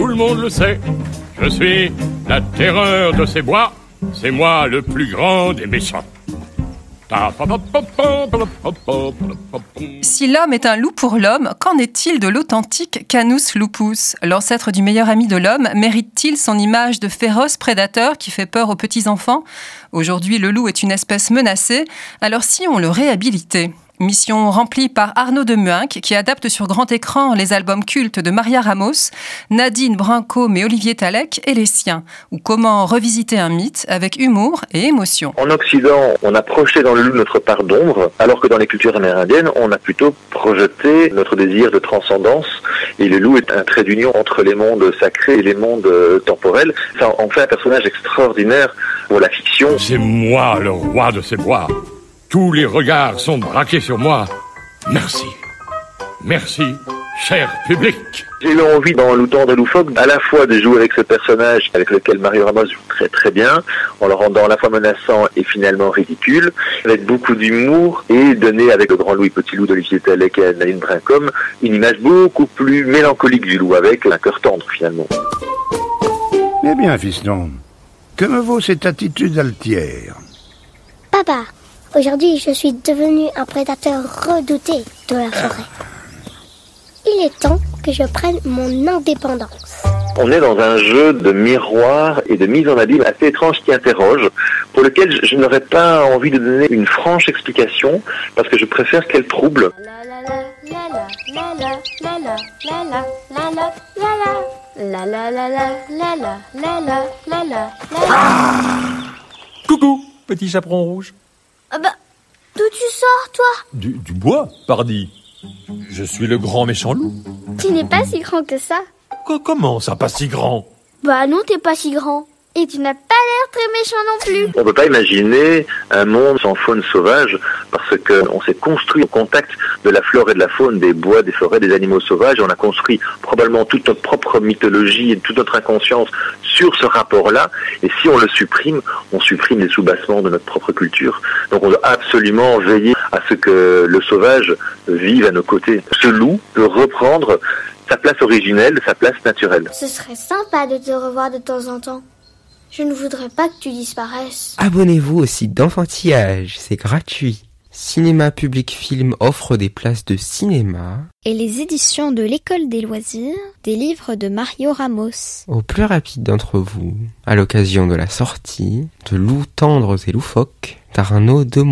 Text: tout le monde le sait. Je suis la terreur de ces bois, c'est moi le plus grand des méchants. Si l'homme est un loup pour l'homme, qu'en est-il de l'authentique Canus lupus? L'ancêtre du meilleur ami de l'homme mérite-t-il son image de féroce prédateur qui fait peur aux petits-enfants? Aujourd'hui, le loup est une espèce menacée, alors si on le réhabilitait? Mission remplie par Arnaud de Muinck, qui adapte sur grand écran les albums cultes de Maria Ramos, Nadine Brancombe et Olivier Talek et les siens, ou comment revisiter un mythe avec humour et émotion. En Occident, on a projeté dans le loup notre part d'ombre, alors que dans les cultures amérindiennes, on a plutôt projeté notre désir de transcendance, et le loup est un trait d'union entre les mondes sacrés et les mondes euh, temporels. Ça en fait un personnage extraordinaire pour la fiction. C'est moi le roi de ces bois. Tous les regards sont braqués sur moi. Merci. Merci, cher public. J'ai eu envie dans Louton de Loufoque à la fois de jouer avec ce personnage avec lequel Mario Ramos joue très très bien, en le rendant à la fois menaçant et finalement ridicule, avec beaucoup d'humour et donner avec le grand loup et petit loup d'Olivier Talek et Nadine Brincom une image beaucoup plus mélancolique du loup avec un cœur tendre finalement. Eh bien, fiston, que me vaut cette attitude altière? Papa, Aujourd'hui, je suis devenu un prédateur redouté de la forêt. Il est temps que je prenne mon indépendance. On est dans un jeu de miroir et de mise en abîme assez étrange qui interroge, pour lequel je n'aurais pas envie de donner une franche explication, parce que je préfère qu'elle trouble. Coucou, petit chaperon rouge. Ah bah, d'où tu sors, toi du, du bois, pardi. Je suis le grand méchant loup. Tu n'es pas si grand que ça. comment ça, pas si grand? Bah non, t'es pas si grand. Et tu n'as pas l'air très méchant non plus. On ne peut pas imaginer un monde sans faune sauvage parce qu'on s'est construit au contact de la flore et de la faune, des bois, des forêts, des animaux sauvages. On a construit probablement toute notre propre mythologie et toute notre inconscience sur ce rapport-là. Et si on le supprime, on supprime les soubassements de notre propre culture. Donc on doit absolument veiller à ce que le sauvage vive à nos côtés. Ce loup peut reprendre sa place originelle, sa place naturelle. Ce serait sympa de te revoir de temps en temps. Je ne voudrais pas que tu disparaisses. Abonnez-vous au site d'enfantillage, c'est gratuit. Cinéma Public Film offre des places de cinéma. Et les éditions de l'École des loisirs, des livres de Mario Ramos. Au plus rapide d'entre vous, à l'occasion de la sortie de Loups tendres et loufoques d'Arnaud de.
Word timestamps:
tout 0.00 0.06
le 0.06 0.14
monde 0.14 0.38
le 0.38 0.48
sait. 0.48 0.80
Je 1.42 1.50
suis 1.50 1.92
la 2.26 2.40
terreur 2.40 3.12
de 3.12 3.26
ces 3.26 3.42
bois, 3.42 3.74
c'est 4.14 4.30
moi 4.30 4.66
le 4.66 4.80
plus 4.80 5.10
grand 5.10 5.52
des 5.52 5.66
méchants. 5.66 6.04
Si 10.00 10.26
l'homme 10.26 10.52
est 10.54 10.64
un 10.64 10.76
loup 10.76 10.92
pour 10.92 11.16
l'homme, 11.18 11.50
qu'en 11.58 11.76
est-il 11.76 12.18
de 12.18 12.28
l'authentique 12.28 13.06
Canus 13.08 13.54
lupus? 13.54 14.16
L'ancêtre 14.22 14.70
du 14.70 14.80
meilleur 14.80 15.10
ami 15.10 15.26
de 15.26 15.36
l'homme 15.36 15.68
mérite-t-il 15.74 16.38
son 16.38 16.56
image 16.56 16.98
de 16.98 17.08
féroce 17.08 17.58
prédateur 17.58 18.16
qui 18.16 18.30
fait 18.30 18.46
peur 18.46 18.70
aux 18.70 18.76
petits-enfants? 18.76 19.44
Aujourd'hui, 19.92 20.38
le 20.38 20.50
loup 20.50 20.68
est 20.68 20.82
une 20.82 20.92
espèce 20.92 21.30
menacée, 21.30 21.84
alors 22.22 22.44
si 22.44 22.66
on 22.66 22.78
le 22.78 22.88
réhabilitait? 22.88 23.70
Mission 24.00 24.50
remplie 24.50 24.88
par 24.88 25.12
Arnaud 25.14 25.44
de 25.44 25.54
Muinck, 25.54 26.00
qui 26.00 26.14
adapte 26.14 26.48
sur 26.48 26.66
grand 26.66 26.90
écran 26.90 27.34
les 27.34 27.52
albums 27.52 27.84
cultes 27.84 28.18
de 28.18 28.30
Maria 28.30 28.62
Ramos, 28.62 29.10
Nadine 29.50 29.94
Brancombe 29.94 30.56
et 30.56 30.64
Olivier 30.64 30.94
Talek 30.94 31.42
et 31.46 31.52
les 31.52 31.66
siens, 31.66 32.02
ou 32.30 32.38
comment 32.38 32.86
revisiter 32.86 33.38
un 33.38 33.50
mythe 33.50 33.84
avec 33.90 34.16
humour 34.16 34.64
et 34.72 34.86
émotion. 34.86 35.34
En 35.36 35.50
Occident, 35.50 36.14
on 36.22 36.34
a 36.34 36.40
projeté 36.40 36.82
dans 36.82 36.94
le 36.94 37.02
loup 37.02 37.14
notre 37.14 37.40
part 37.40 37.62
d'ombre, 37.62 38.10
alors 38.18 38.40
que 38.40 38.48
dans 38.48 38.56
les 38.56 38.66
cultures 38.66 38.96
amérindiennes, 38.96 39.50
on 39.54 39.70
a 39.70 39.76
plutôt 39.76 40.14
projeté 40.30 41.10
notre 41.10 41.36
désir 41.36 41.70
de 41.70 41.78
transcendance, 41.78 42.46
et 42.98 43.06
le 43.06 43.18
loup 43.18 43.36
est 43.36 43.52
un 43.52 43.64
trait 43.64 43.84
d'union 43.84 44.16
entre 44.16 44.42
les 44.42 44.54
mondes 44.54 44.90
sacrés 44.98 45.34
et 45.34 45.42
les 45.42 45.54
mondes 45.54 45.84
euh, 45.84 46.20
temporels. 46.20 46.72
Ça 46.98 47.14
en 47.18 47.28
fait 47.28 47.42
un 47.42 47.46
personnage 47.46 47.84
extraordinaire 47.84 48.74
pour 49.08 49.20
la 49.20 49.28
fiction. 49.28 49.78
C'est 49.78 49.98
moi 49.98 50.58
le 50.58 50.70
roi 50.70 51.12
de 51.12 51.20
ces 51.20 51.36
bois. 51.36 51.68
Tous 52.30 52.52
les 52.52 52.64
regards 52.64 53.18
sont 53.18 53.38
braqués 53.38 53.80
sur 53.80 53.98
moi. 53.98 54.24
Merci. 54.92 55.26
Merci, 56.22 56.62
cher 57.26 57.52
public. 57.66 57.96
J'ai 58.40 58.52
eu 58.52 58.60
envie 58.60 58.92
dans 58.92 59.16
Louton 59.16 59.46
de 59.46 59.54
Loufoque 59.54 59.88
à 59.96 60.06
la 60.06 60.20
fois 60.20 60.46
de 60.46 60.60
jouer 60.60 60.76
avec 60.76 60.92
ce 60.92 61.00
personnage 61.00 61.70
avec 61.74 61.90
lequel 61.90 62.18
Mario 62.18 62.46
Ramos 62.46 62.66
joue 62.66 62.80
très 62.88 63.08
très 63.08 63.32
bien, 63.32 63.64
en 64.00 64.06
le 64.06 64.14
rendant 64.14 64.44
à 64.44 64.48
la 64.48 64.56
fois 64.56 64.70
menaçant 64.70 65.26
et 65.34 65.42
finalement 65.42 65.90
ridicule, 65.90 66.52
avec 66.84 67.04
beaucoup 67.04 67.34
d'humour 67.34 68.04
et 68.08 68.36
donner 68.36 68.70
avec 68.70 68.90
le 68.90 68.96
grand 68.96 69.14
loup 69.14 69.24
et 69.24 69.30
petit 69.30 69.56
loup 69.56 69.66
d'Olivier 69.66 69.98
Talek 69.98 70.38
et 70.38 70.54
Nadine 70.54 70.78
Brincom 70.78 71.32
une 71.62 71.74
image 71.74 71.98
beaucoup 71.98 72.46
plus 72.46 72.84
mélancolique 72.84 73.44
du 73.44 73.58
loup 73.58 73.74
avec 73.74 74.06
un 74.06 74.18
cœur 74.18 74.40
tendre 74.40 74.66
finalement. 74.70 75.08
Eh 76.62 76.74
bien, 76.76 76.96
fiston, 76.96 77.50
que 78.16 78.24
me 78.24 78.38
vaut 78.38 78.60
cette 78.60 78.86
attitude 78.86 79.36
altière? 79.36 80.14
Papa, 81.10 81.40
Aujourd'hui, 81.96 82.38
je 82.38 82.52
suis 82.52 82.72
devenu 82.72 83.26
un 83.34 83.44
prédateur 83.44 84.00
redouté 84.24 84.84
de 85.08 85.16
la 85.16 85.30
forêt. 85.32 85.64
Il 87.04 87.26
est 87.26 87.36
temps 87.40 87.58
que 87.84 87.90
je 87.90 88.04
prenne 88.04 88.38
mon 88.44 88.86
indépendance. 88.86 89.82
On 90.16 90.30
est 90.30 90.38
dans 90.38 90.56
un 90.56 90.76
jeu 90.76 91.12
de 91.12 91.32
miroir 91.32 92.20
et 92.26 92.36
de 92.36 92.46
mise 92.46 92.68
en 92.68 92.78
abîme 92.78 93.02
assez 93.02 93.26
étrange 93.26 93.60
qui 93.64 93.74
interroge, 93.74 94.28
pour 94.72 94.84
lequel 94.84 95.18
je 95.24 95.34
n'aurais 95.34 95.60
pas 95.60 96.04
envie 96.04 96.30
de 96.30 96.38
donner 96.38 96.68
une 96.70 96.86
franche 96.86 97.28
explication, 97.28 98.00
parce 98.36 98.48
que 98.48 98.56
je 98.56 98.66
préfère 98.66 99.04
qu'elle 99.08 99.26
trouble. 99.26 99.72
Coucou, 109.66 110.04
petit 110.28 110.48
chaperon 110.48 110.84
rouge. 110.84 111.14
Ah 111.72 111.78
bah, 111.78 111.94
d'où 112.56 112.64
tu 112.72 112.89
sors, 113.00 113.32
toi 113.32 113.44
du, 113.72 113.92
du 113.92 114.12
bois, 114.12 114.48
pardi. 114.66 115.08
Je 115.88 116.04
suis 116.04 116.26
le 116.26 116.38
grand 116.38 116.66
méchant 116.66 116.92
loup. 116.92 117.14
Tu 117.58 117.72
n'es 117.72 117.84
pas 117.84 118.04
si 118.04 118.20
grand 118.20 118.44
que 118.44 118.58
ça. 118.58 118.80
comment 119.44 119.80
ça, 119.80 119.96
pas 119.96 120.08
si 120.08 120.28
grand? 120.28 120.66
Bah 121.02 121.26
non, 121.26 121.38
t'es 121.46 121.58
pas 121.58 121.74
si 121.74 121.92
grand. 121.92 122.26
Et 122.56 122.66
tu 122.66 122.78
n'as 122.78 122.94
pas 122.94 123.14
l'air 123.14 123.50
très 123.52 123.72
méchant 123.78 123.96
non 124.06 124.18
plus. 124.24 124.52
On 124.56 124.60
ne 124.60 124.64
peut 124.64 124.72
pas 124.72 124.86
imaginer 124.86 125.66
un 125.92 126.04
monde 126.04 126.40
sans 126.40 126.56
faune 126.56 126.82
sauvage 126.82 127.38
parce 127.70 127.96
qu'on 127.98 128.40
s'est 128.40 128.54
construit 128.54 129.04
au 129.04 129.06
contact 129.06 129.50
de 129.84 129.90
la 129.90 130.02
flore 130.02 130.28
et 130.30 130.34
de 130.34 130.40
la 130.40 130.48
faune, 130.48 130.80
des 130.80 130.92
bois, 130.92 131.22
des 131.22 131.30
forêts, 131.30 131.60
des 131.60 131.72
animaux 131.72 132.00
sauvages. 132.00 132.40
On 132.40 132.48
a 132.48 132.56
construit 132.56 132.98
probablement 133.22 133.64
toute 133.64 133.86
notre 133.86 134.02
propre 134.02 134.40
mythologie 134.40 135.12
et 135.12 135.18
toute 135.20 135.36
notre 135.36 135.54
inconscience 135.54 136.08
sur 136.42 136.74
ce 136.74 136.86
rapport-là. 136.86 137.52
Et 137.84 137.90
si 138.02 138.08
on 138.08 138.18
le 138.18 138.28
supprime, 138.28 138.82
on 139.12 139.20
supprime 139.20 139.60
les 139.60 139.68
soubassements 139.68 140.20
de 140.20 140.30
notre 140.30 140.44
propre 140.44 140.72
culture. 140.72 141.22
Donc 141.52 141.62
on 141.62 141.68
doit 141.68 141.80
absolument 141.84 142.58
veiller 142.58 142.94
à 143.12 143.20
ce 143.28 143.34
que 143.34 143.86
le 143.88 144.02
sauvage 144.02 144.56
vive 144.88 145.24
à 145.24 145.30
nos 145.30 145.44
côtés. 145.44 145.82
Ce 146.02 146.08
loup 146.08 146.40
peut 146.54 146.66
reprendre 146.66 147.38
sa 147.88 147.96
place 147.96 148.20
originelle, 148.20 148.80
sa 148.84 148.96
place 148.96 149.24
naturelle. 149.24 149.70
Ce 149.72 149.86
serait 149.86 150.16
sympa 150.16 150.66
de 150.66 150.78
te 150.78 150.90
revoir 150.90 151.30
de 151.30 151.38
temps 151.38 151.68
en 151.68 151.78
temps. 151.78 152.02
Je 152.70 152.82
ne 152.84 152.94
voudrais 152.94 153.28
pas 153.28 153.48
que 153.48 153.58
tu 153.60 153.70
disparaisses. 153.70 154.54
Abonnez-vous 154.58 155.18
au 155.18 155.26
site 155.26 155.54
d'enfantillage, 155.54 156.56
c'est 156.58 156.76
gratuit. 156.76 157.42
Cinéma 157.72 158.30
Public 158.30 158.70
Film 158.72 159.14
offre 159.20 159.56
des 159.56 159.68
places 159.68 160.04
de 160.04 160.16
cinéma. 160.16 161.00
Et 161.24 161.34
les 161.34 161.60
éditions 161.60 162.10
de 162.12 162.22
l'École 162.22 162.68
des 162.68 162.80
loisirs, 162.80 163.36
des 163.64 163.76
livres 163.76 164.14
de 164.14 164.28
Mario 164.28 164.72
Ramos. 164.72 165.44
Au 165.48 165.62
plus 165.62 165.84
rapide 165.84 166.22
d'entre 166.22 166.58
vous, 166.58 166.96
à 167.26 167.36
l'occasion 167.36 167.86
de 167.86 167.94
la 167.94 168.08
sortie 168.08 168.88
de 169.10 169.16
Loups 169.16 169.46
tendres 169.54 170.08
et 170.08 170.12
loufoques 170.12 170.78
d'Arnaud 170.94 171.44
de. 171.44 171.62